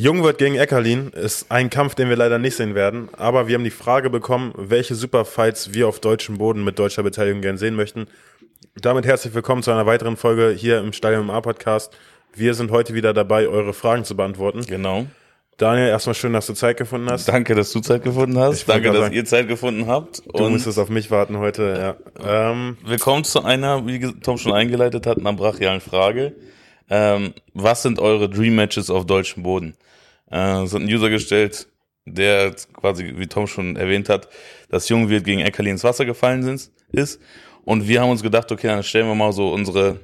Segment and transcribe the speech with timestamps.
[0.00, 3.64] Jungwirth gegen Eckerlin ist ein Kampf, den wir leider nicht sehen werden, aber wir haben
[3.64, 8.06] die Frage bekommen, welche Superfights wir auf deutschem Boden mit deutscher Beteiligung gern sehen möchten.
[8.80, 11.94] Damit herzlich willkommen zu einer weiteren Folge hier im Stadion A Podcast.
[12.34, 14.64] Wir sind heute wieder dabei, eure Fragen zu beantworten.
[14.66, 15.04] Genau.
[15.58, 17.28] Daniel, erstmal schön, dass du Zeit gefunden hast.
[17.28, 18.60] Danke, dass du Zeit gefunden hast.
[18.60, 20.22] Ich Danke, dass sagen, ihr Zeit gefunden habt.
[20.24, 22.50] Du Und musstest auf mich warten heute, ja.
[22.50, 26.32] Ähm, willkommen zu einer, wie Tom schon eingeleitet hat, einer brachialen Frage.
[26.88, 29.74] Ähm, was sind eure Dream Matches auf deutschem Boden?
[30.30, 31.66] Äh, es hat ein User gestellt,
[32.06, 34.28] der quasi, wie Tom schon erwähnt hat,
[34.68, 37.20] dass Jungwirt gegen Eckerli ins Wasser gefallen sind, ist.
[37.64, 40.00] Und wir haben uns gedacht, okay, dann stellen wir mal so unsere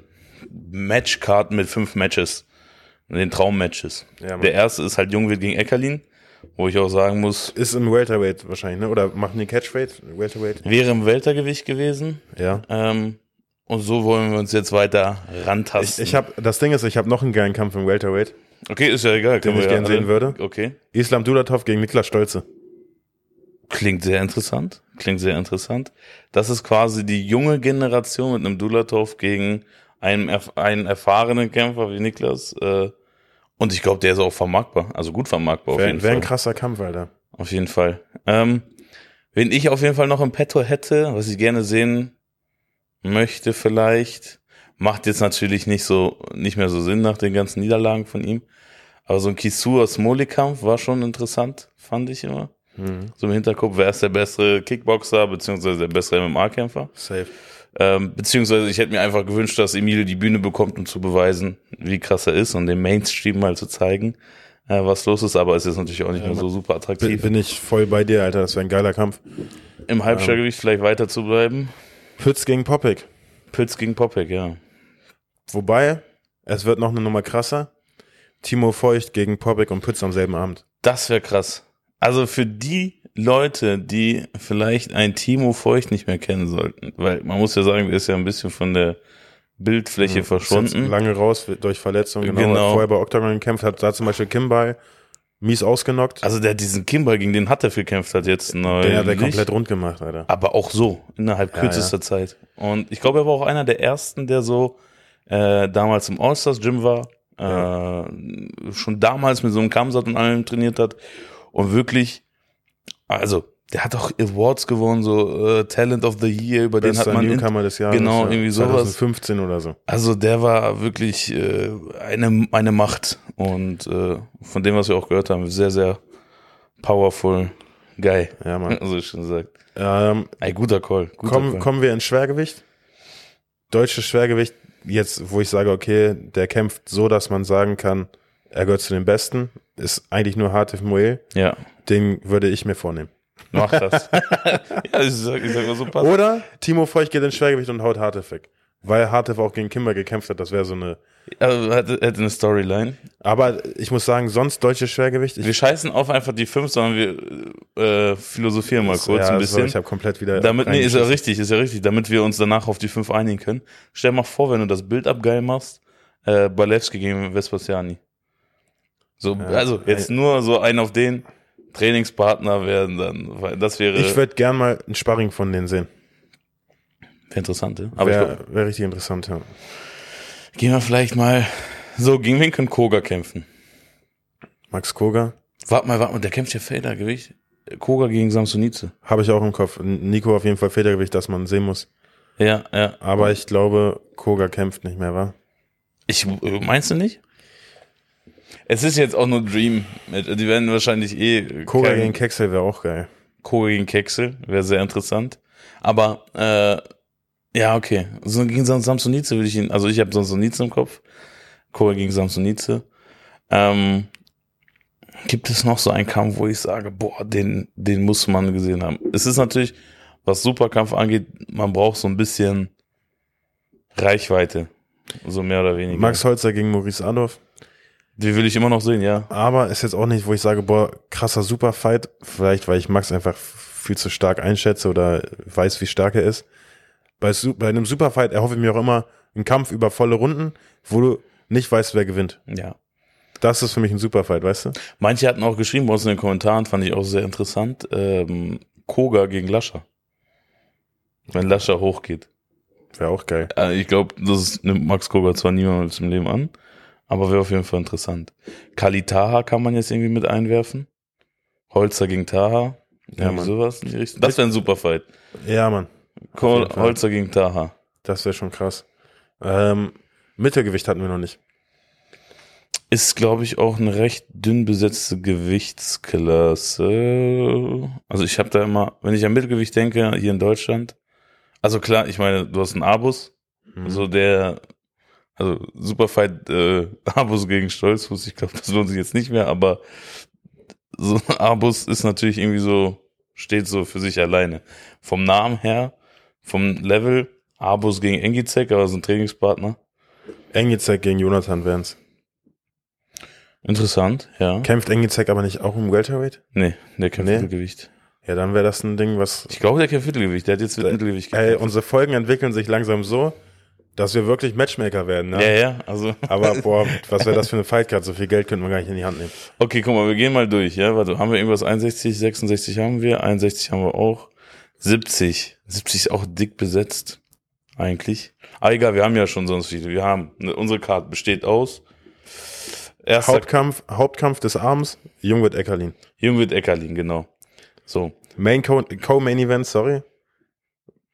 [0.71, 2.45] Matchkarten mit fünf Matches.
[3.09, 4.05] Den Traummatches.
[4.21, 6.01] Ja, der erste ist halt Jungwirt gegen Eckerlin,
[6.57, 8.89] wo ich auch sagen muss, ist im Welterweight wahrscheinlich, ne?
[8.89, 10.03] Oder machen die Catchweight?
[10.19, 10.65] Welterweight?
[10.65, 12.21] wäre im Weltergewicht gewesen.
[12.37, 12.63] Ja.
[12.69, 13.21] Ähm,
[13.65, 16.03] und so wollen wir uns jetzt weiter Ich, rantasten.
[16.03, 18.35] ich habe, das Ding ist, ich habe noch einen geilen Kampf im Welterweight,
[18.71, 19.41] okay, ist ja egal.
[19.41, 20.35] den ich ja gern sehen würde.
[20.39, 20.77] Okay.
[20.93, 22.45] Islam Dulatov gegen Niklas Stolze.
[23.69, 24.83] Klingt sehr interessant.
[24.97, 25.93] Klingt sehr interessant.
[26.33, 29.65] Das ist quasi die junge Generation mit einem Dulatov gegen
[30.01, 32.55] einen, einen erfahrenen Kämpfer wie Niklas.
[32.61, 32.91] Äh,
[33.59, 34.91] und ich glaube, der ist auch vermarktbar.
[34.95, 36.29] Also gut vermarktbar auf Wäre jeden wär ein Fall.
[36.29, 37.11] krasser Kampf, Alter.
[37.33, 38.01] Auf jeden Fall.
[38.27, 38.63] Ähm,
[39.33, 42.17] wen ich auf jeden Fall noch im Petto hätte, was ich gerne sehen
[43.03, 44.41] möchte vielleicht,
[44.79, 48.43] macht jetzt natürlich nicht so, nicht mehr so Sinn nach den ganzen Niederlagen von ihm.
[49.05, 52.51] Aber so ein Kisua Smoli-Kampf war schon interessant, fand ich immer.
[52.77, 53.07] Mhm.
[53.17, 56.91] So im Hinterkopf, wer ist der bessere Kickboxer, beziehungsweise der bessere MMA-Kämpfer.
[56.95, 57.27] Safe.
[57.79, 61.59] Ähm, beziehungsweise ich hätte mir einfach gewünscht, dass Emilio die Bühne bekommt, um zu beweisen,
[61.79, 64.17] wie krass er ist und dem Mainstream mal zu zeigen,
[64.69, 65.37] äh, was los ist.
[65.37, 67.23] Aber es ist natürlich auch nicht mehr so super Bin, attraktiv.
[67.23, 68.41] bin ich voll bei dir, Alter.
[68.41, 69.21] Das wäre ein geiler Kampf.
[69.89, 71.69] Im Halbschwergewicht vielleicht weiter zu bleiben.
[72.19, 73.07] Pütz gegen Popik.
[73.53, 74.57] Pütz gegen Popek, ja.
[75.53, 76.03] Wobei,
[76.45, 77.73] es wird noch eine Nummer krasser.
[78.43, 80.65] Timo Feucht gegen Popik und Pütz am selben Abend.
[80.83, 81.65] Das wäre krass.
[82.01, 87.39] Also für die Leute, die vielleicht ein Timo Feucht nicht mehr kennen sollten, weil man
[87.39, 88.97] muss ja sagen, der ist ja ein bisschen von der
[89.59, 90.89] Bildfläche jetzt verschwunden.
[90.89, 92.27] lange raus durch Verletzungen.
[92.27, 92.41] Genau.
[92.41, 92.67] Genau.
[92.67, 94.77] Hat vorher bei Octagon gekämpft hat, da zum Beispiel Kimball
[95.41, 96.23] mies ausgenockt.
[96.25, 98.83] Also der diesen Kimball, gegen den hat er gekämpft hat jetzt neu.
[98.83, 100.25] Den hat er komplett rund gemacht, Alter.
[100.29, 102.37] Aber auch so, innerhalb Ja, kürzester Zeit.
[102.57, 104.79] Und ich glaube, er war auch einer der ersten, der so
[105.27, 110.45] äh, damals im All-Stars Gym war, äh, schon damals mit so einem Kamsat und allem
[110.45, 110.97] trainiert hat
[111.53, 112.23] und wirklich,
[113.09, 117.11] also der hat auch Awards gewonnen, so äh, Talent of the Year, über den Bester
[117.11, 117.99] hat man Newcomer des Jahres.
[117.99, 118.31] genau, ja.
[118.31, 118.93] irgendwie sowas.
[118.93, 119.75] 2015 oder so.
[119.87, 121.71] also der war wirklich äh,
[122.01, 125.99] eine, eine Macht und äh, von dem, was wir auch gehört haben, sehr, sehr
[126.81, 127.51] powerful
[127.99, 128.29] guy.
[128.45, 128.79] Ja, Mann.
[128.81, 129.49] Also schon gesagt.
[129.75, 131.07] Ähm, Ein guter Call.
[131.17, 131.61] Guter kommen, Call.
[131.61, 132.65] kommen wir ins Schwergewicht.
[133.71, 134.55] Deutsches Schwergewicht,
[134.87, 138.09] jetzt, wo ich sage, okay, der kämpft so, dass man sagen kann,
[138.51, 141.21] er gehört zu den Besten, ist eigentlich nur Hartif Moel.
[141.35, 141.57] Ja,
[141.89, 143.11] Den würde ich mir vornehmen.
[143.53, 144.09] mach das.
[144.93, 146.07] ja, ich sag, ich sag mal so passt.
[146.07, 148.49] Oder Timo Feucht geht ins Schwergewicht und haut Hartif weg.
[148.87, 150.97] Weil Hartif auch gegen Kimber gekämpft hat, das wäre so eine.
[151.41, 152.97] Also, hätte, hätte eine Storyline.
[153.19, 155.37] Aber ich muss sagen, sonst deutsches Schwergewicht.
[155.39, 159.35] Ich, Wir scheißen auf einfach die fünf, sondern wir äh, philosophieren mal kurz ja, ein
[159.35, 159.67] so, bisschen.
[159.67, 160.41] ich habe komplett wieder.
[160.41, 163.11] damit, nee, ist ja richtig, ist ja richtig, damit wir uns danach auf die fünf
[163.11, 163.63] einigen können.
[163.93, 165.81] Stell dir mal vor, wenn du das Bild abgeil machst,
[166.25, 167.99] äh, Balewski gegen Vespasiani.
[169.19, 171.25] So, Ja, also jetzt nur so ein auf den
[171.73, 175.89] Trainingspartner werden dann, weil das wäre Ich würde gern mal ein Sparring von denen sehen.
[177.37, 177.91] Wär interessant, ja?
[177.97, 179.41] aber Wäre wär richtig interessant, ja.
[180.57, 181.47] gehen wir vielleicht mal,
[181.99, 183.47] so, gegen wen kann Koga kämpfen?
[184.71, 185.35] Max Koga
[185.69, 187.35] Warte mal, warte mal, der kämpft ja Federgewicht.
[187.79, 188.93] Koga gegen Samsonice.
[189.03, 189.81] habe ich auch im Kopf.
[189.83, 191.89] Nico auf jeden Fall Federgewicht, das man sehen muss.
[192.39, 192.95] Ja, ja.
[193.01, 195.35] Aber ich glaube, Koga kämpft nicht mehr, wa?
[196.07, 196.27] Ich,
[196.61, 197.21] meinst du nicht?
[198.67, 199.85] Es ist jetzt auch nur Dream.
[200.07, 201.65] Die werden wahrscheinlich eh.
[201.65, 203.09] Koga gegen Kexel wäre auch geil.
[203.43, 204.37] Koga gegen Keksel.
[204.47, 205.41] Wäre sehr interessant.
[205.81, 206.96] Aber, äh,
[207.57, 208.07] ja, okay.
[208.25, 211.01] So gegen Sam- Samsonice würde ich ihn, also ich habe Samsonice im Kopf.
[211.73, 212.83] Koga gegen Samsonice.
[213.51, 214.09] Ähm,
[215.27, 218.83] gibt es noch so einen Kampf, wo ich sage, boah, den, den muss man gesehen
[218.83, 218.99] haben.
[219.13, 219.75] Es ist natürlich,
[220.25, 222.69] was Superkampf angeht, man braucht so ein bisschen
[223.97, 224.69] Reichweite.
[225.27, 225.99] So mehr oder weniger.
[225.99, 227.41] Max Holzer gegen Maurice Adolf.
[228.17, 229.25] Die will ich immer noch sehen, ja.
[229.29, 232.09] Aber ist jetzt auch nicht, wo ich sage, boah, krasser Superfight.
[232.23, 236.45] Vielleicht, weil ich Max einfach viel zu stark einschätze oder weiß, wie stark er ist.
[237.21, 240.53] Bei, bei einem Superfight erhoffe ich mir auch immer einen Kampf über volle Runden,
[240.85, 241.19] wo du
[241.49, 242.41] nicht weißt, wer gewinnt.
[242.47, 242.77] Ja.
[243.41, 244.73] Das ist für mich ein Superfight, weißt du?
[244.99, 248.61] Manche hatten auch geschrieben bei uns in den Kommentaren, fand ich auch sehr interessant, ähm,
[248.87, 249.85] Koga gegen Lascher.
[251.27, 252.29] Wenn Lascher hochgeht.
[252.99, 253.49] Wäre auch geil.
[253.57, 256.49] Äh, ich glaube, das nimmt Max Koga zwar niemals im Leben an,
[257.09, 258.33] Aber wäre auf jeden Fall interessant.
[258.75, 260.87] Kali Taha kann man jetzt irgendwie mit einwerfen.
[261.73, 262.77] Holzer gegen Taha.
[263.09, 263.45] Ja, Mann.
[263.45, 264.21] sowas in die Richtung.
[264.21, 265.03] Das wäre ein super Fight.
[265.47, 265.87] Ja, Mann.
[266.35, 266.69] Fall.
[266.77, 267.75] Holzer gegen Taha.
[268.03, 268.87] Das wäre schon krass.
[269.43, 269.93] Ähm,
[270.37, 271.41] Mittelgewicht hatten wir noch nicht.
[272.89, 277.91] Ist, glaube ich, auch eine recht dünn besetzte Gewichtsklasse.
[278.09, 280.95] Also ich habe da immer, wenn ich an Mittelgewicht denke, hier in Deutschland,
[281.63, 283.33] also klar, ich meine, du hast einen Abus,
[283.75, 283.91] Mhm.
[283.91, 284.61] so der,
[285.35, 289.81] also Superfight äh, Abus gegen Stolzfuß, ich glaube, das lohnt sich jetzt nicht mehr, aber
[290.97, 292.99] so ein Abus ist natürlich irgendwie so,
[293.35, 294.63] steht so für sich alleine.
[295.03, 295.93] Vom Namen her,
[296.47, 297.29] vom Level,
[297.59, 299.77] Abus gegen Engizek, aber so ein Trainingspartner.
[300.53, 301.97] Engizek gegen Jonathan Werns.
[303.63, 304.61] Interessant, ja.
[304.61, 306.43] Kämpft Engizek aber nicht auch im Welterweight?
[306.53, 307.41] Nee, der kämpft Nee?
[307.41, 307.91] Mittelgewicht.
[308.27, 309.47] Ja, dann wäre das ein Ding, was.
[309.51, 310.47] Ich glaube, der kämpft Mittelgewicht.
[310.47, 311.63] Der hat jetzt Äh, Mittelgewicht Ey, gekämpft.
[311.63, 313.33] unsere Folgen entwickeln sich langsam so,
[313.97, 315.31] dass wir wirklich Matchmaker werden.
[315.31, 315.43] Ne?
[315.43, 316.15] ja, ja, also.
[316.29, 318.05] Aber boah, was wäre das für eine Fightcard?
[318.05, 319.31] So viel Geld könnten wir gar nicht in die Hand nehmen.
[319.59, 320.95] Okay, guck mal, wir gehen mal durch, ja.
[320.95, 324.29] Warte, haben wir irgendwas 61, 66 haben wir, 61 haben wir auch.
[324.79, 325.56] 70.
[325.67, 327.21] 70 ist auch dick besetzt.
[327.77, 328.33] Eigentlich.
[328.61, 329.91] Aber egal, wir haben ja schon sonst viele.
[329.91, 331.83] Wir haben, ne, unsere Karte besteht aus.
[333.05, 335.95] Erster Hauptkampf, Hauptkampf des Abends, Jungwirth Eckerlin.
[336.17, 337.27] Jungwirth Eckerlin, genau.
[337.85, 338.13] So.
[338.37, 340.03] Main Co- Co-Main Event, sorry.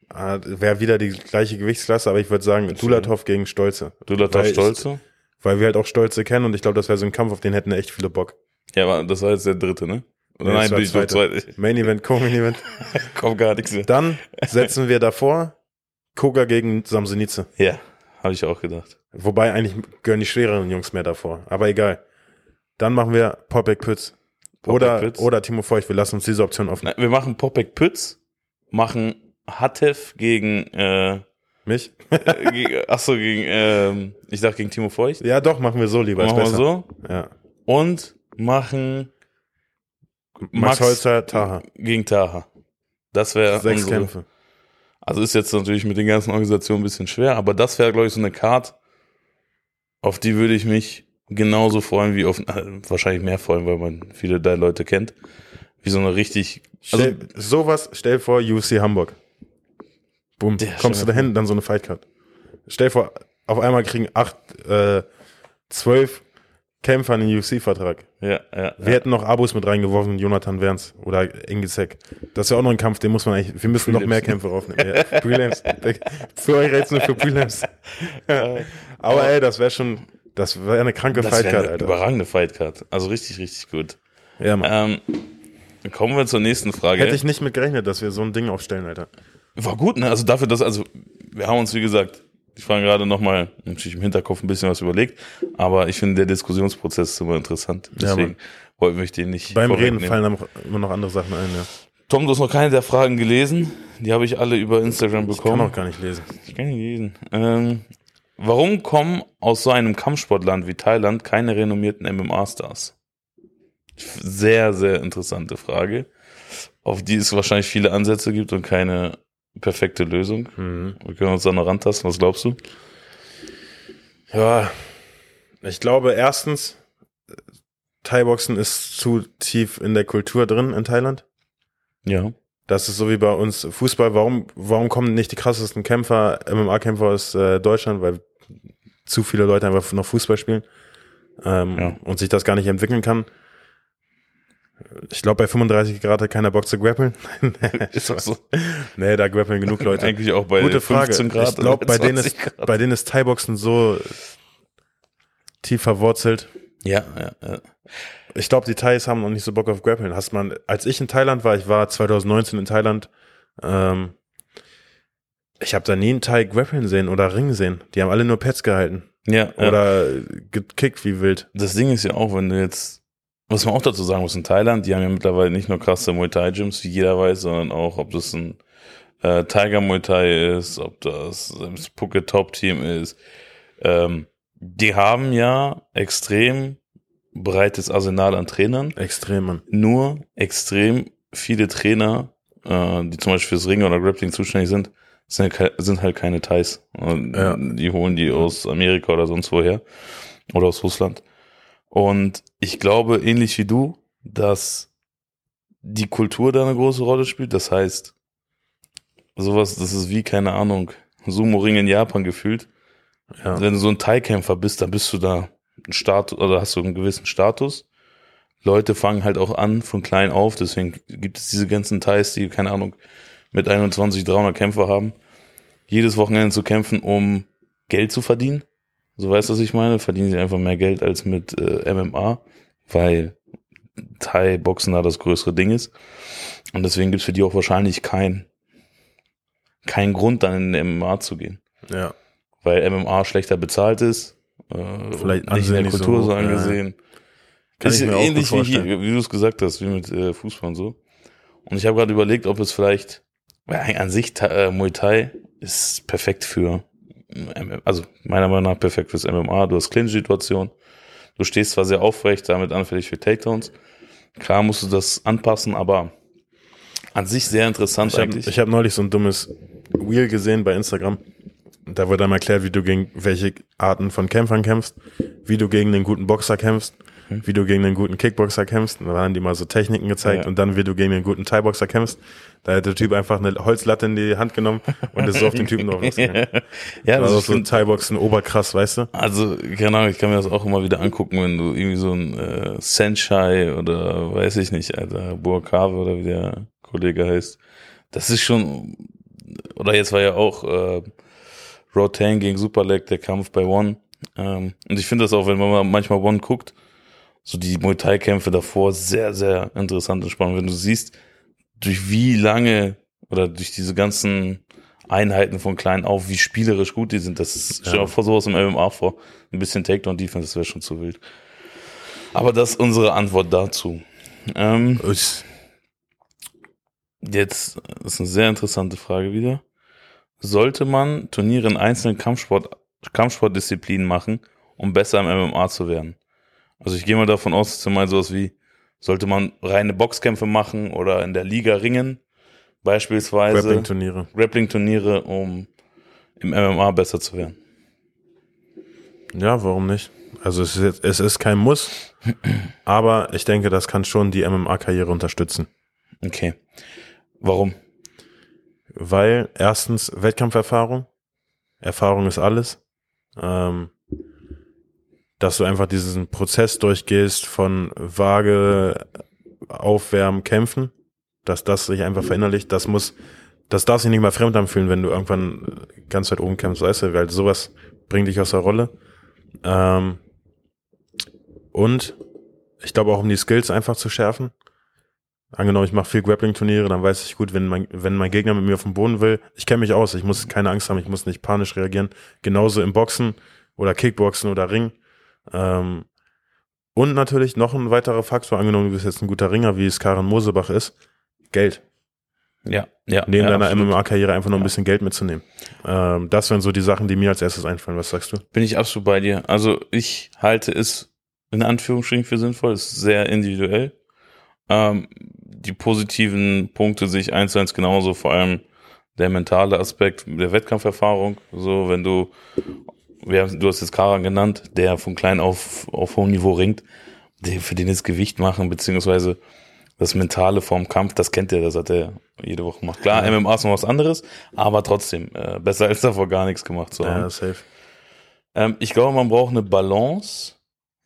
[0.09, 3.93] Ah, Wäre wieder die gleiche Gewichtsklasse, aber ich würde sagen, Dulatov gegen Stolze.
[4.07, 5.01] Dulatov Weil ich- Stolze.
[5.41, 7.41] Weil wir halt auch Stolze kennen und ich glaube, das wäre so ein Kampf, auf
[7.41, 8.35] den hätten echt viele Bock.
[8.77, 10.05] Ja, aber das war jetzt der dritte, ne?
[10.39, 11.09] Nee, nein, bin ich zweite.
[11.09, 11.55] zweite.
[11.61, 12.57] Main Event, Co-Main Event.
[13.15, 13.85] Komm gar nichts mehr.
[13.85, 15.57] Dann setzen wir davor
[16.15, 17.47] Koga gegen Samsonice.
[17.57, 17.79] Ja,
[18.23, 18.99] habe ich auch gedacht.
[19.13, 21.43] Wobei eigentlich gehören die schwereren Jungs mehr davor.
[21.47, 22.03] Aber egal.
[22.79, 24.17] Dann machen wir Popek Pütz.
[24.63, 25.19] Popek Oder, Pütz.
[25.21, 25.89] oder Timo Feucht.
[25.89, 26.87] Wir lassen uns diese Option offen.
[26.87, 28.21] Nein, wir machen Popek Pütz,
[28.71, 29.15] machen
[29.49, 31.21] Hatev gegen, äh,
[31.65, 31.93] Mich?
[32.11, 35.21] äh, achso, gegen, ähm, ich dachte gegen Timo Feucht.
[35.25, 36.25] Ja, doch, machen wir so lieber.
[36.25, 36.85] Machen wir so.
[37.09, 37.29] Ja.
[37.65, 39.12] Und machen
[40.51, 41.63] Max, Max Holzer, Taha.
[41.75, 42.47] gegen Taha.
[43.13, 44.25] Das wäre Sechs unsere, Kämpfe.
[45.01, 48.07] Also ist jetzt natürlich mit den ganzen Organisationen ein bisschen schwer, aber das wäre, glaube
[48.07, 48.75] ich, so eine Card,
[50.01, 54.13] auf die würde ich mich genauso freuen wie auf, äh, wahrscheinlich mehr freuen, weil man
[54.13, 55.15] viele der Leute kennt,
[55.83, 56.63] wie so eine richtig,
[56.93, 59.15] also Stell, sowas, stell vor, UFC Hamburg.
[60.39, 60.57] Boom.
[60.81, 62.07] Kommst du dahin, dann so eine Fightcard.
[62.67, 63.13] Stell vor,
[63.47, 64.37] auf einmal kriegen acht,
[64.67, 65.03] äh,
[65.69, 66.23] zwölf
[66.83, 68.05] Kämpfer einen UFC-Vertrag.
[68.21, 71.97] ja, ja, Wir hätten noch Abos mit reingeworfen, Jonathan Werns oder Engizek.
[72.35, 74.21] Das ist ja auch noch ein Kampf, den muss man eigentlich, wir müssen noch mehr
[74.21, 74.93] Kämpfe aufnehmen.
[74.97, 75.63] Ja, Prelims.
[76.35, 77.63] Für euch jetzt nur für Prelims.
[78.99, 80.01] Aber ey, das wäre schon,
[80.35, 81.85] das wäre eine kranke das Fightcard, eine Alter.
[81.85, 82.85] überragende Fightcard.
[82.91, 83.99] Also richtig, richtig gut.
[84.39, 85.01] Ja, Mann.
[85.85, 87.03] Ähm, kommen wir zur nächsten Frage.
[87.03, 89.09] Hätte ich nicht mit gerechnet, dass wir so ein Ding aufstellen, Alter.
[89.55, 90.09] War gut, ne?
[90.09, 90.85] Also dafür, dass, also
[91.33, 92.25] wir haben uns, wie gesagt,
[92.57, 95.19] ich fand gerade nochmal natürlich im Hinterkopf ein bisschen was überlegt,
[95.57, 97.91] aber ich finde der Diskussionsprozess ist immer interessant.
[97.95, 98.37] Ja, Deswegen Mann.
[98.79, 101.65] wollten wir den nicht Beim Reden fallen dann immer noch andere Sachen ein, ja.
[102.09, 103.73] Tom, du hast noch keine der Fragen gelesen.
[103.99, 105.61] Die habe ich alle über Instagram Ich kann bekommen.
[105.63, 106.23] auch gar nicht lesen.
[106.47, 107.15] Ich kann nicht lesen.
[107.31, 107.85] Ähm,
[108.37, 112.99] warum kommen aus so einem Kampfsportland wie Thailand keine renommierten MMA-Stars?
[113.97, 116.07] Sehr, sehr interessante Frage,
[116.83, 119.19] auf die es wahrscheinlich viele Ansätze gibt und keine
[119.61, 120.49] perfekte Lösung.
[120.57, 120.97] Mhm.
[121.05, 122.09] Wir können uns da noch rantasten.
[122.09, 122.57] Was glaubst du?
[124.33, 124.71] Ja,
[125.61, 126.77] ich glaube erstens,
[128.03, 131.25] Thai-Boxen ist zu tief in der Kultur drin in Thailand.
[132.05, 132.33] Ja.
[132.67, 134.15] Das ist so wie bei uns Fußball.
[134.15, 138.01] Warum, warum kommen nicht die krassesten Kämpfer, MMA-Kämpfer aus äh, Deutschland?
[138.01, 138.21] Weil
[139.05, 140.63] zu viele Leute einfach noch Fußball spielen
[141.45, 141.97] ähm, Ja.
[142.05, 143.25] und sich das gar nicht entwickeln kann.
[145.11, 147.13] Ich glaube, bei 35 Grad hat keiner Bock zu grappeln.
[147.93, 148.37] Ist doch so.
[148.97, 150.07] nee, da grappeln genug Leute.
[150.07, 151.07] Eigentlich auch bei Gute Frage.
[151.15, 151.49] 15 Grad.
[151.51, 153.99] ich glaube, oder bei denen 20 ist, bei denen ist Thai-Boxen so
[155.63, 156.49] tief verwurzelt.
[156.85, 157.59] Ja, ja, ja.
[158.35, 160.15] Ich glaube, die Thais haben noch nicht so Bock auf Grappeln.
[160.15, 163.11] Hast man, als ich in Thailand war, ich war 2019 in Thailand,
[163.63, 164.15] ähm,
[165.61, 167.85] ich habe da nie einen Thai Grappeln sehen oder Ring sehen.
[167.95, 169.69] Die haben alle nur Pets gehalten Ja, ja.
[169.69, 170.07] oder
[170.51, 171.49] gekickt wie wild.
[171.55, 173.02] das Ding ist ja auch, wenn du jetzt,
[173.53, 176.13] was man auch dazu sagen muss, in Thailand, die haben ja mittlerweile nicht nur krasse
[176.13, 178.57] Muay Thai Gyms, wie jeder weiß, sondern auch, ob das ein
[179.23, 183.17] äh, Tiger Muay Thai ist, ob das das Phuket Top Team ist.
[183.81, 186.77] Ähm, die haben ja extrem
[187.35, 189.63] breites Arsenal an Trainern, Extrem, Mann.
[189.71, 192.33] nur extrem viele Trainer,
[192.65, 194.91] äh, die zum Beispiel fürs Ringen oder Grappling zuständig sind,
[195.27, 196.87] sind, halt sind halt keine Thais.
[196.97, 197.57] Und Ja.
[197.57, 199.81] Die holen die aus Amerika oder sonst woher
[200.53, 201.23] oder aus Russland.
[201.95, 204.91] Und ich glaube, ähnlich wie du, dass
[205.83, 207.53] die Kultur da eine große Rolle spielt.
[207.53, 208.15] Das heißt,
[209.37, 210.93] sowas, das ist wie, keine Ahnung,
[211.27, 212.71] Sumo-Ring in Japan gefühlt.
[213.45, 213.61] Ja.
[213.61, 215.51] Wenn du so ein Thai-Kämpfer bist, dann bist du da
[215.85, 217.87] einen Status, oder hast du einen gewissen Status.
[218.63, 222.49] Leute fangen halt auch an von klein auf, deswegen gibt es diese ganzen Thais, die,
[222.49, 222.97] keine Ahnung,
[223.51, 225.13] mit 21, 300 Kämpfer haben,
[225.89, 227.45] jedes Wochenende zu kämpfen, um
[227.91, 228.65] Geld zu verdienen.
[229.17, 229.99] So weißt du, was ich meine?
[229.99, 232.41] Verdienen sie einfach mehr Geld als mit äh, MMA,
[232.89, 233.37] weil
[234.19, 235.93] Thai-Boxen da das größere Ding ist.
[236.73, 238.47] Und deswegen gibt's für die auch wahrscheinlich kein,
[239.87, 241.61] kein Grund, dann in den MMA zu gehen.
[241.91, 242.15] Ja.
[242.63, 244.39] Weil MMA schlechter bezahlt ist,
[244.71, 246.39] äh, Vielleicht nicht in der nicht so Kultur so hoch, ja.
[246.39, 246.95] angesehen.
[247.79, 249.87] Kann ist ich mir auch ähnlich gut wie hier, wie du es gesagt hast, wie
[249.87, 250.97] mit äh, Fußball und so.
[251.65, 253.25] Und ich habe gerade überlegt, ob es vielleicht,
[253.67, 256.85] weil an sich äh, Muay Thai ist perfekt für,
[257.85, 259.67] also meiner Meinung nach perfekt fürs MMA.
[259.67, 260.71] Du hast Clinch-Situation.
[261.39, 263.73] Du stehst zwar sehr aufrecht, damit anfällig für Takedowns.
[264.39, 266.13] Klar musst du das anpassen, aber
[267.15, 268.47] an sich sehr interessant Ich habe eigentlich.
[268.47, 269.55] ich hab neulich so ein dummes
[269.93, 271.19] Wheel gesehen bei Instagram.
[271.87, 274.95] Da wurde dann erklärt, wie du gegen welche Arten von Kämpfern kämpfst,
[275.45, 276.95] wie du gegen einen guten Boxer kämpfst,
[277.45, 279.01] wie du gegen einen guten Kickboxer kämpfst.
[279.01, 280.49] Und da waren die mal so Techniken gezeigt Ja.
[280.49, 282.19] und dann, wie du gegen einen guten Thai-Boxer kämpfst.
[282.65, 284.81] Da hat der Typ einfach eine Holzlatte in die Hand genommen
[285.15, 286.47] und ist so auf den Typen drauf losgegangen.
[287.05, 289.09] ja, Also also so find, Thai-Boxen oberkrass, weißt du?
[289.13, 292.13] Also, keine Ahnung, ich kann mir das auch immer wieder angucken, wenn du irgendwie so
[292.13, 297.59] ein äh, Senshai oder weiß ich nicht, Alter, Burkave oder wie der Kollege heißt.
[298.13, 298.97] Das ist schon,
[299.75, 301.03] oder jetzt war ja auch äh,
[301.97, 303.97] Rotan gegen Superleg, der Kampf bei One.
[304.37, 306.75] Ähm, und ich finde das auch, wenn man mal manchmal One guckt,
[307.43, 310.59] so die Muay Thai-Kämpfe davor sehr, sehr interessant und spannend.
[310.59, 311.13] Wenn du siehst,
[311.81, 312.97] durch wie lange
[313.31, 314.65] oder durch diese ganzen
[315.09, 317.39] Einheiten von klein auf, wie spielerisch gut die sind.
[317.41, 318.07] Das ist, stell dir Ja.
[318.07, 319.17] vor sowas im MMA vor.
[319.53, 321.19] Ein bisschen Takedown-Defense, das wäre schon zu wild.
[322.33, 324.01] Aber das ist unsere Antwort dazu.
[324.55, 324.99] Ähm,
[327.21, 329.63] jetzt ist eine sehr interessante Frage wieder.
[330.39, 332.77] Sollte man Turniere in einzelnen Kampfsport,
[333.13, 334.41] Kampfsportdisziplinen machen,
[334.77, 336.17] um besser im MMA zu werden?
[336.85, 338.53] Also ich gehe mal davon aus, dass du mal sowas wie,
[338.99, 342.21] sollte man reine Boxkämpfe machen oder in der Liga ringen,
[342.83, 343.63] beispielsweise.
[343.63, 344.29] Grappling-Turniere.
[344.35, 345.67] Grappling-Turniere, um
[346.41, 347.57] im MMA besser zu werden.
[349.35, 350.11] Ja, warum nicht?
[350.43, 352.15] Also es ist, jetzt, es ist kein Muss,
[352.85, 355.69] aber ich denke, das kann schon die MMA-Karriere unterstützen.
[356.25, 356.55] Okay.
[357.41, 357.75] Warum?
[358.95, 361.07] Weil erstens Wettkampferfahrung,
[361.81, 362.83] Erfahrung ist alles,
[363.41, 363.91] ähm,
[365.43, 369.07] dass du einfach diesen Prozess durchgehst von Waage,
[369.69, 370.93] Aufwärmen, Kämpfen,
[371.45, 373.15] dass das sich einfach verinnerlicht, das muss,
[373.69, 377.03] das darf sich nicht mal fremd anfühlen, wenn du irgendwann ganz weit oben kämpfst, weißt
[377.03, 377.75] du, weil sowas
[378.09, 378.91] bringt dich aus der Rolle.
[379.65, 380.19] Ähm,
[381.73, 382.15] und
[382.85, 384.53] ich glaube auch, um die Skills einfach zu schärfen.
[385.51, 388.65] Angenommen, ich mache viel Grappling-Turniere, dann weiß ich gut, wenn mein, wenn mein Gegner mit
[388.65, 391.09] mir auf den Boden will, ich kenne mich aus, ich muss keine Angst haben, ich
[391.09, 392.11] muss nicht panisch reagieren.
[392.43, 393.35] Genauso im Boxen
[393.77, 394.93] oder Kickboxen oder Ring.
[395.53, 396.05] Ähm,
[396.95, 399.99] und natürlich noch ein weiterer Faktor, angenommen, du bist jetzt ein guter Ringer, wie es
[399.99, 400.95] Karen Mosebach ist,
[401.53, 401.83] Geld.
[402.65, 403.25] Ja, ja.
[403.27, 403.75] Neben ja, deiner.
[403.75, 404.65] MMA-Karriere einfach noch ein Ja.
[404.65, 405.43] bisschen Geld mitzunehmen.
[405.85, 407.99] Ähm, das wären so die Sachen, die mir als erstes einfallen.
[407.99, 408.37] Was sagst du?
[408.53, 409.49] Bin ich absolut bei dir.
[409.49, 411.13] Also ich halte es
[411.51, 413.93] in Anführungsstrichen für sinnvoll, es ist sehr individuell.
[414.69, 418.61] Ähm, die positiven Punkte sehe ich eins zu eins genauso, vor allem
[419.19, 421.37] der mentale Aspekt der Wettkampferfahrung.
[421.53, 422.31] So, wenn du,
[423.25, 426.83] du hast jetzt Karan genannt, der von klein auf auf hohem Niveau ringt,
[427.41, 429.39] der, für den ist Gewicht machen, beziehungsweise
[429.99, 433.01] das Mentale vorm Kampf, das kennt er, das hat er jede Woche gemacht.
[433.03, 433.31] Klar, Ja.
[433.41, 434.23] MMA ist noch was anderes,
[434.57, 437.23] aber trotzdem, äh, besser als davor gar nichts gemacht zu haben.
[437.23, 437.57] Ja, safe.
[438.55, 440.55] Ähm, ich glaube, man braucht eine Balance,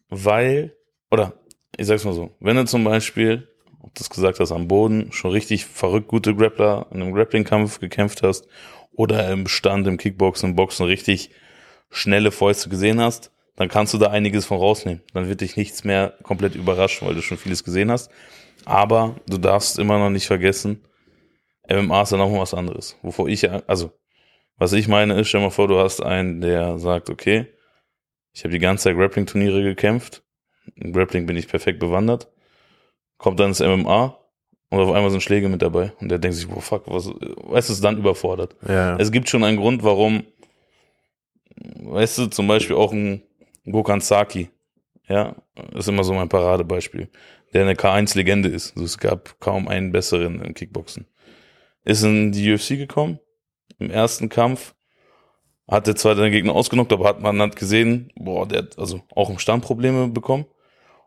[0.08, 0.74] weil,
[1.10, 1.34] oder
[1.76, 3.48] ich sag's mal so, wenn du zum Beispiel,
[3.82, 7.80] ob du es gesagt hast, am Boden schon richtig verrückt gute Grappler in einem Grappling-Kampf
[7.80, 8.46] gekämpft hast
[8.92, 11.30] oder im Stand, im Kickboxen, im Boxen richtig
[11.90, 15.02] schnelle Fäuste gesehen hast, dann kannst du da einiges von rausnehmen.
[15.14, 18.10] Dann wird dich nichts mehr komplett überraschen, weil du schon vieles gesehen hast.
[18.64, 20.82] Aber du darfst immer noch nicht vergessen,
[21.68, 22.96] MMA ist dann auch mal was anderes.
[23.02, 23.92] Wovor ich, also,
[24.56, 27.46] was ich meine ist, stell mal vor, du hast einen, der sagt, okay,
[28.32, 30.22] ich habe die ganze Zeit Grappling-Turniere gekämpft,
[30.74, 32.28] im Grappling bin ich perfekt bewandert,
[33.18, 34.18] kommt dann ins MMA
[34.70, 37.68] und auf einmal sind Schläge mit dabei und der denkt sich, boah, fuck, was, weißt
[37.68, 38.56] du, ist dann überfordert.
[38.66, 38.96] Ja, ja.
[38.98, 40.24] Es gibt schon einen Grund, warum,
[41.56, 43.22] weißt du, zum Beispiel auch ein
[43.64, 44.50] Gokhan Saki,
[45.08, 45.36] ja,
[45.74, 47.08] ist immer so mein Paradebeispiel,
[47.52, 48.72] der eine K1-Legende ist.
[48.72, 51.06] Also es gab kaum einen besseren im Kickboxen.
[51.84, 53.20] Ist in die UFC gekommen,
[53.78, 54.74] im ersten Kampf,
[55.68, 59.02] hat der zwar den Gegner ausgenockt, aber hat man hat gesehen, boah, der hat also
[59.14, 60.46] auch im Stand Probleme bekommen.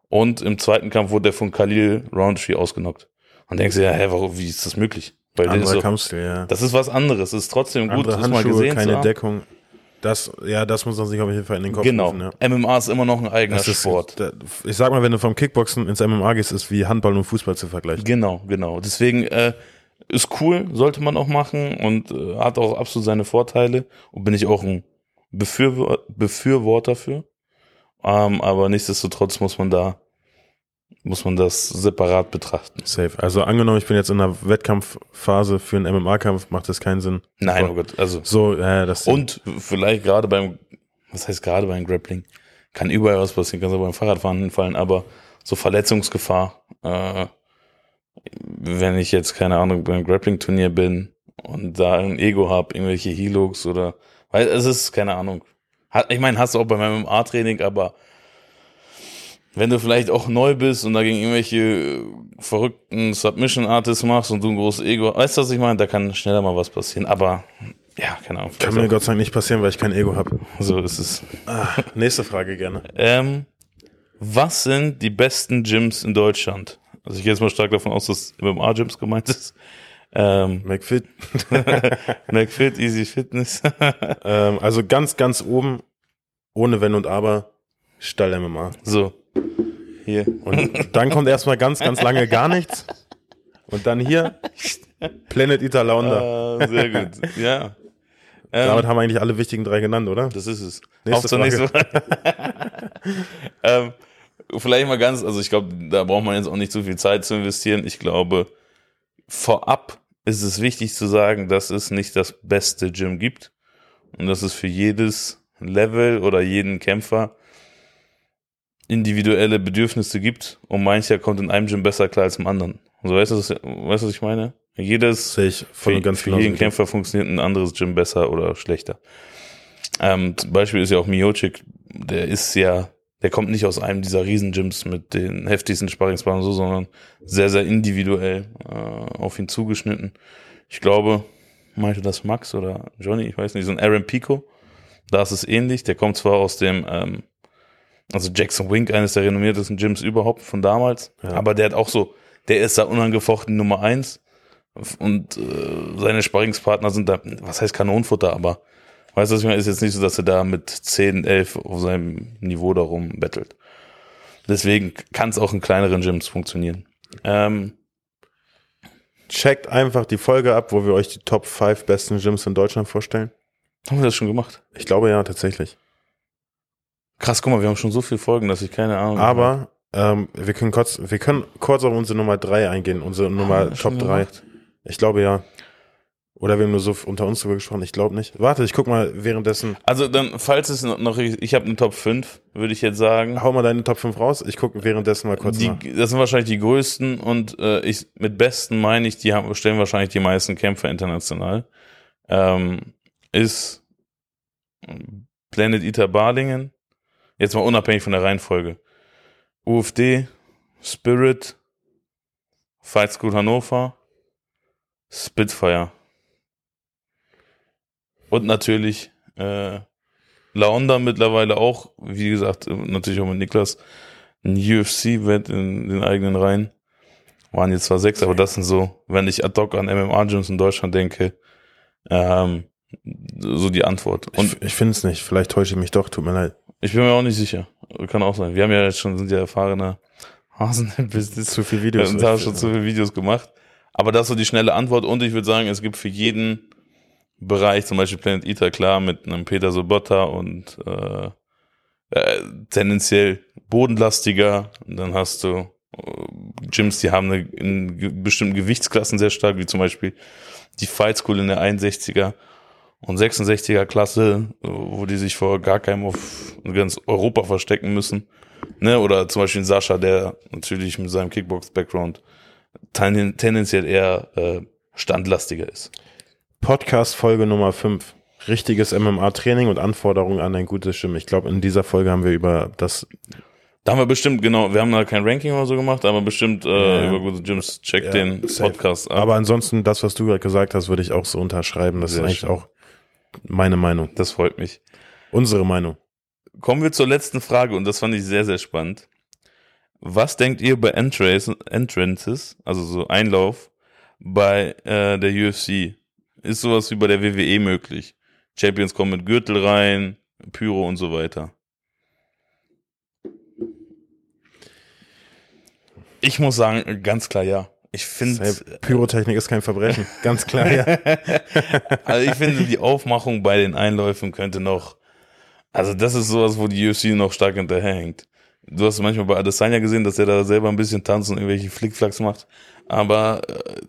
[0.09, 3.07] Und im zweiten Kampf wurde der von Khalil Roundtree ausgenockt.
[3.47, 5.15] Und denkst du ja, hä, warum, wie ist das möglich?
[5.35, 6.45] Weil Anderer so, Kampfstil, ja.
[6.47, 7.33] das ist was anderes.
[7.33, 9.03] Es ist trotzdem gut, Andere das mal Handschuhe, gesehen zu keine haben.
[9.03, 9.41] Deckung.
[10.01, 12.07] Das, ja, das muss man sich auf jeden Fall in den Kopf Genau.
[12.07, 12.49] rufen, ja.
[12.49, 14.15] MMA ist immer noch ein eigener ist, Sport.
[14.63, 17.57] ich sag mal, wenn du vom Kickboxen ins MMA gehst, ist wie Handball und Fußball
[17.57, 18.03] zu vergleichen.
[18.05, 18.79] Genau, genau.
[18.79, 19.53] Deswegen äh,
[20.07, 24.33] ist cool, sollte man auch machen und äh, hat auch absolut seine Vorteile und bin
[24.33, 24.83] ich auch ein
[25.31, 27.25] Befürwor Befürworter für.
[28.03, 29.99] Ähm, aber nichtsdestotrotz muss man da
[31.03, 32.81] muss man das separat betrachten.
[32.85, 33.11] Safe.
[33.17, 37.21] Also angenommen, ich bin jetzt in einer Wettkampfphase für einen MMA-Kampf, macht das keinen Sinn.
[37.39, 40.59] Nein, Aber oh Gott, also So, äh, das und vielleicht gerade beim
[41.11, 42.23] was heißt gerade beim Grappling
[42.73, 45.03] kann überall was passieren, kann so beim Fahrradfahren hinfallen, aber
[45.43, 47.25] so Verletzungsgefahr, äh,
[48.31, 53.65] wenn ich jetzt keine Ahnung beim Grappling-Turnier bin und da ein Ego hab, irgendwelche Helux
[53.65, 53.95] oder
[54.29, 55.43] weil es ist keine Ahnung.
[55.89, 57.95] Hat, ich meine, hast du auch beim MMA-Training, aber
[59.55, 62.03] wenn du vielleicht auch neu bist und dagegen irgendwelche
[62.39, 65.77] verrückten Submission-Artists machst und du ein großes Ego, weißt du, was ich meine?
[65.77, 67.43] Da kann schneller mal was passieren, aber
[67.97, 68.51] ja, keine Ahnung.
[68.59, 70.39] kann mir Gott sei Dank nicht passieren, weil ich kein Ego habe.
[70.59, 71.23] so ist es.
[71.45, 72.83] Ah, nächste Frage gerne.
[72.95, 73.45] Ähm,
[74.19, 76.79] was sind die besten Gyms in Deutschland?
[77.03, 79.53] Also ich gehe jetzt mal stark davon aus, dass MMA-Gyms gemeint ist.
[80.13, 81.05] Ähm, McFit.
[82.31, 83.61] McFit, Easy Fitness.
[84.23, 85.81] ähm, also ganz, ganz oben,
[86.53, 87.51] ohne Wenn und Aber,
[87.99, 88.71] Stall MMA.
[88.83, 89.13] so.
[90.05, 90.25] Hier.
[90.43, 92.85] Und dann kommt erstmal ganz, ganz lange gar nichts.
[93.67, 94.39] Und dann hier
[95.29, 96.57] Planet Eater Launda.
[96.57, 97.37] Ah, sehr gut.
[97.37, 97.75] Ja.
[98.51, 100.29] Ähm, Damit haben wir eigentlich alle wichtigen drei genannt, oder?
[100.29, 100.81] Das ist es.
[101.05, 101.55] Nächste Auf zur Frage.
[101.55, 102.91] nächsten Frage.
[103.63, 103.93] ähm,
[104.57, 107.25] vielleicht mal ganz, also ich glaube, da braucht man jetzt auch nicht so viel Zeit
[107.25, 107.85] zu investieren.
[107.85, 108.47] Ich glaube,
[109.27, 113.51] vorab ist es wichtig zu sagen, dass es nicht das beste Gym gibt
[114.17, 117.35] und dass es für jedes Level oder jeden Kämpfer
[118.89, 122.79] individuelle Bedürfnisse gibt und mancher kommt in einem Gym besser klar als im anderen.
[123.01, 124.53] Also weißt du, was, weißt du, was ich meine?
[124.75, 126.57] Jedes ich für, ganz für jeden.
[126.57, 128.99] Kämpfer funktioniert ein anderes Gym besser oder schlechter.
[129.99, 132.89] Ähm, zum Beispiel ist ja auch Miocic, der ist ja,
[133.21, 136.87] der kommt nicht aus einem dieser Riesengyms mit den heftigsten Sparringspartnern so, sondern
[137.23, 140.13] sehr, sehr individuell äh, auf ihn zugeschnitten.
[140.67, 141.25] Ich glaube,
[141.75, 144.45] meinte das Max oder Johnny, ich weiß nicht, so ein Aaron Pico,
[145.11, 145.83] da ist es ähnlich.
[145.83, 147.23] Der kommt zwar aus dem, ähm,
[148.13, 151.31] also Jackson Wink, eines der renommiertesten Gyms überhaupt von damals, Ja.
[151.31, 152.15] aber der hat auch so,
[152.47, 154.19] der ist da unangefochten Nummer eins
[154.99, 158.61] und äh, seine Sparringspartner sind da, was heißt Kanonenfutter, aber
[159.15, 161.57] weißt du, was ich meine, ist jetzt nicht so, dass er da mit 10, 11
[161.57, 163.55] auf seinem Niveau darum bettelt.
[164.47, 166.87] Deswegen kann es auch in kleineren Gyms funktionieren.
[167.23, 167.73] Ähm,
[169.27, 172.87] Checkt einfach die Folge ab, wo wir euch die Top 5 besten Gyms in Deutschland
[172.87, 173.29] vorstellen.
[173.87, 174.63] haben wir das schon gemacht?
[174.75, 175.77] Ich glaube ja, tatsächlich.
[177.19, 180.29] Krass, guck mal, wir haben schon so viele Folgen, dass ich keine Ahnung Aber ähm,
[180.33, 183.99] wir können kurz, wir können kurz auf unsere Nummer 3 eingehen, unsere Nummer wir schon
[183.99, 184.15] Top 3.
[184.19, 184.43] gemacht?
[184.83, 185.43] Ich glaube ja.
[186.35, 188.39] Oder wir haben nur so unter uns drüber gesprochen, ich glaube nicht.
[188.39, 189.75] Warte, ich guck mal währenddessen.
[189.83, 193.43] Also dann, falls es noch, noch ich habe eine Top 5, würde ich jetzt sagen.
[193.43, 195.79] Hau mal deine Top 5 raus, ich gucke währenddessen mal kurz Die, nach.
[195.97, 199.79] das sind wahrscheinlich die größten und äh, ich mit besten meine ich, die haben, stellen
[199.79, 201.67] wahrscheinlich die meisten Kämpfer international.
[202.29, 202.93] Ähm,
[203.33, 203.83] ist
[205.51, 206.71] Planet Eater Balingen,
[207.39, 208.79] jetzt mal unabhängig von der Reihenfolge.
[209.65, 210.27] UFD,
[210.81, 211.57] Spirit,
[212.81, 213.97] Fight School Hannover,
[215.09, 215.91] Spitfire.
[218.29, 219.79] Und natürlich äh,
[220.53, 223.77] Laonda mittlerweile auch, wie gesagt, natürlich auch mit Niklas,
[224.43, 226.71] ein UFC-Wett in den eigenen Reihen.
[227.51, 230.57] Waren jetzt zwar sechs, aber das sind so, wenn ich ad hoc an MMA-Gyms in
[230.57, 231.33] Deutschland denke,
[232.09, 232.65] ähm,
[233.39, 234.27] so die Antwort.
[234.37, 236.55] Und ich ich finde es nicht, vielleicht täusche ich mich doch, tut mir leid.
[236.81, 237.67] Ich bin mir auch nicht sicher.
[238.07, 238.55] Kann auch sein.
[238.55, 239.97] Wir haben ja jetzt schon, sind ja erfahrene
[240.51, 241.47] Hasen im Business.
[241.47, 242.11] Zu viele Videos.
[242.11, 243.49] und haben schon zu viele Videos gemacht.
[243.93, 245.05] Aber das ist so die schnelle Antwort.
[245.05, 246.69] Und ich würde sagen, es gibt für jeden
[247.39, 251.29] Bereich, zum Beispiel Planet Eater, klar, mit einem Peter Sobotta und äh,
[252.11, 254.71] äh, tendenziell bodenlastiger.
[254.85, 256.01] Und dann hast du äh,
[256.69, 260.13] Gyms, die haben eine, in bestimmten Gewichtsklassen sehr stark, wie zum Beispiel
[260.79, 262.33] die Fight School in der 61er
[263.01, 268.27] und 66er Klasse, wo die sich vor gar keinem auf ganz Europa verstecken müssen.
[268.79, 268.99] Ne?
[268.99, 272.21] Oder zum Beispiel Sascha, der natürlich mit seinem Kickbox-Background
[272.93, 274.61] ten, tendenziell eher äh,
[274.95, 275.91] standlastiger ist.
[276.61, 278.15] Podcast Folge Nummer 5.
[278.47, 281.15] Richtiges MMA-Training und Anforderungen an ein gutes Gym.
[281.15, 283.05] Ich glaube, in dieser Folge haben wir über das
[283.83, 286.65] Da haben wir bestimmt, genau, wir haben da kein Ranking oder so gemacht, aber bestimmt
[286.65, 286.69] äh,
[287.05, 287.09] Ja.
[287.09, 287.81] über gute Gyms.
[287.81, 288.71] Check Ja, den safe.
[288.71, 289.17] Podcast ab.
[289.17, 291.99] Aber ansonsten, das, was du gerade gesagt hast, würde ich auch so unterschreiben.
[292.01, 292.49] Das Sehr ist eigentlich schön.
[292.49, 292.67] auch
[293.47, 294.13] meine Meinung.
[294.15, 294.81] das freut mich.
[295.31, 295.97] Unsere Meinung.
[296.61, 299.07] Kommen wir zur letzten Frage und das fand ich sehr, sehr spannend.
[300.01, 303.69] Was denkt ihr bei Entrances, also so Einlauf,
[304.19, 305.95] bei äh, der UFC?
[306.41, 308.15] Ist sowas wie bei der WWE möglich?
[308.57, 310.17] Champions kommen mit Gürtel rein,
[310.51, 311.53] Pyro und so weiter.
[316.21, 317.69] Ich muss sagen, ganz klar ja.
[317.91, 318.53] Ich finde.
[318.81, 320.05] Pyrotechnik ist kein Verbrechen.
[320.23, 320.83] Ganz klar, ja.
[322.05, 324.97] also ich finde, die Aufmachung bei den Einläufen könnte noch,
[325.73, 328.27] also das ist sowas, wo die UFC noch stark hinterherhängt.
[328.67, 331.71] Du hast manchmal bei Adesanya gesehen, dass er da selber ein bisschen tanzt und irgendwelche
[331.71, 332.47] Flickflacks macht.
[332.87, 333.81] Aber äh,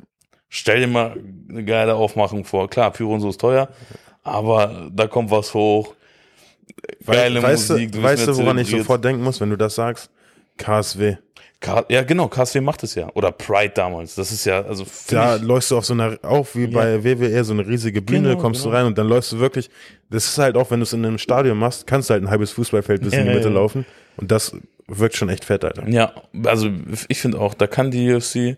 [0.49, 1.17] stell dir mal
[1.51, 2.71] eine geile Aufmachung vor.
[2.71, 3.69] Klar, Pyro und so ist teuer,
[4.23, 5.95] aber da kommt was hoch.
[7.05, 7.93] Geile weißt Musik.
[7.93, 10.11] Du, weißt du, woran ich sofort denken muss, wenn du das sagst?
[10.57, 11.17] KSW.
[11.63, 13.11] Ja, genau, KSW macht es ja.
[13.15, 14.15] Oder Pride damals.
[14.15, 14.87] Das ist ja, also.
[15.09, 16.71] Da läufst du auf so einer, auch wie ja.
[16.71, 18.73] bei WWE, so eine riesige Bühne, genau, kommst genau.
[18.73, 19.69] du rein und dann läufst du wirklich,
[20.09, 22.31] das ist halt auch, wenn du es in einem Stadion machst, kannst du halt ein
[22.31, 23.55] halbes Fußballfeld bis ja, in die Mitte ja.
[23.55, 23.85] laufen.
[24.17, 25.87] Und das wirkt schon echt fett, Alter.
[25.89, 26.71] Ja, also
[27.09, 28.57] ich finde auch, da kann die UFC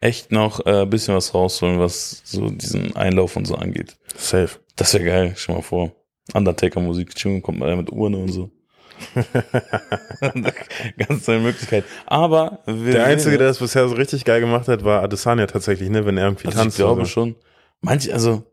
[0.00, 3.96] echt noch ein äh, bisschen was rausholen, was so diesen Einlauf und so angeht.
[4.16, 4.50] Safe.
[4.76, 5.92] Das wäre geil, stell mal vor.
[6.34, 8.50] Undertaker-Musik, kommt mal mit Uhren und so.
[10.98, 11.84] Ganz neue Möglichkeit.
[12.06, 16.06] Aber der Einzige, der das bisher so richtig geil gemacht hat, war Adesanya tatsächlich, ne,
[16.06, 16.78] wenn er irgendwie also tanzt.
[16.78, 17.10] Ich glaube so.
[17.10, 17.36] schon.
[17.80, 18.44] Manche, also,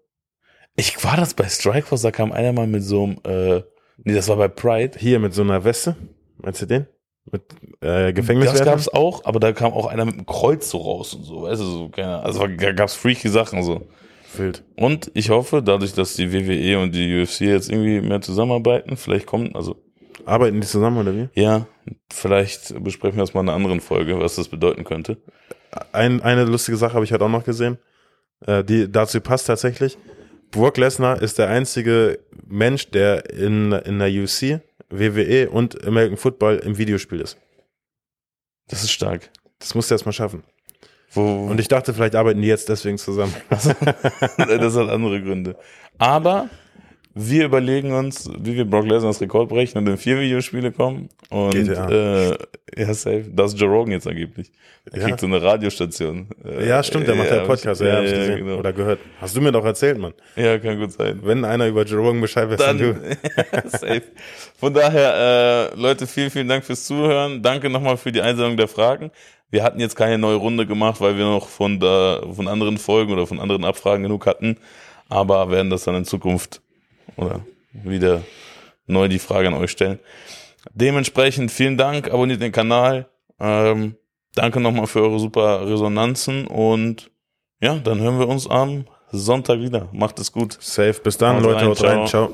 [0.76, 3.64] ich war das bei Strikeforce, da kam einer mal mit so einem, äh,
[4.04, 4.98] nee, das war bei Pride.
[4.98, 5.96] Hier mit so einer Weste.
[6.38, 6.88] Meinst du den?
[7.32, 7.44] Mit
[7.82, 8.52] äh, Gefängnis.
[8.52, 11.44] Das gab's auch, aber da kam auch einer mit einem Kreuz so raus und so,
[11.44, 13.88] weißt du, so, keine, also da gab's freaky Sachen so.
[14.38, 14.64] Wild.
[14.76, 19.26] Und ich hoffe, dadurch, dass die WWE und die UFC jetzt irgendwie mehr zusammenarbeiten, vielleicht
[19.26, 19.76] kommt, also
[20.26, 21.30] Arbeiten die zusammen oder wie?
[21.34, 21.68] Ja,
[22.12, 25.18] vielleicht besprechen wir das mal in einer anderen Folge, was das bedeuten könnte.
[25.92, 27.78] Ein, eine lustige Sache habe ich halt auch noch gesehen,
[28.46, 29.98] äh, die dazu passt tatsächlich.
[30.52, 36.58] Brock Lesnar ist der einzige Mensch, der in, in der UFC, WWE und American Football
[36.58, 37.38] im Videospiel ist.
[38.68, 39.30] Das ist stark.
[39.60, 40.44] Das musst du erst mal schaffen.
[41.12, 43.34] Wo, und ich dachte, vielleicht arbeiten die jetzt deswegen zusammen.
[43.50, 43.68] das
[44.76, 45.56] hat andere Gründe.
[45.98, 46.50] Aber
[47.22, 51.10] wir überlegen uns, wie wir Brock Lesnar's Rekord brechen und in vier Videospiele kommen.
[51.30, 51.90] Und GTA.
[51.90, 52.38] äh,
[52.78, 53.26] ja, safe.
[53.32, 54.52] Das ist Joe Rogan jetzt angeblich.
[54.92, 55.06] Er ja.
[55.06, 56.28] kriegt so eine Radiostation.
[56.66, 58.46] Ja, stimmt, der macht ja Podcast, ja, ja, gesehen.
[58.46, 58.58] Genau.
[58.58, 59.00] Oder gehört.
[59.20, 60.14] Hast du mir doch erzählt, Mann.
[60.36, 61.20] Ja, kann gut sein.
[61.24, 63.70] Wenn einer über Joe Rogan Bescheid weiß, dann, dann du.
[63.70, 64.04] safe.
[64.58, 67.44] Von daher, äh, Leute, vielen, vielen Dank fürs Zuhören.
[67.44, 69.12] Danke nochmal für die Einsendung der Fragen.
[69.52, 73.12] Wir hatten jetzt keine neue Runde gemacht, weil wir noch von, da, von anderen Folgen
[73.12, 74.58] oder von anderen Abfragen genug hatten.
[75.10, 76.62] Aber werden das dann in Zukunft
[77.18, 78.24] oder wieder
[78.88, 80.00] neu die Frage an euch stellen.
[80.74, 83.08] Dementsprechend vielen Dank, abonniert den Kanal.
[83.40, 83.96] Ähm,
[84.36, 87.12] danke nochmal für eure super Resonanzen und
[87.62, 89.90] ja, dann hören wir uns am Sonntag wieder.
[89.92, 90.58] Macht es gut.
[90.60, 91.00] Safe.
[91.02, 91.66] Bis dann, Haut Leute.
[91.66, 92.08] Haut rein.
[92.08, 92.30] Ciao.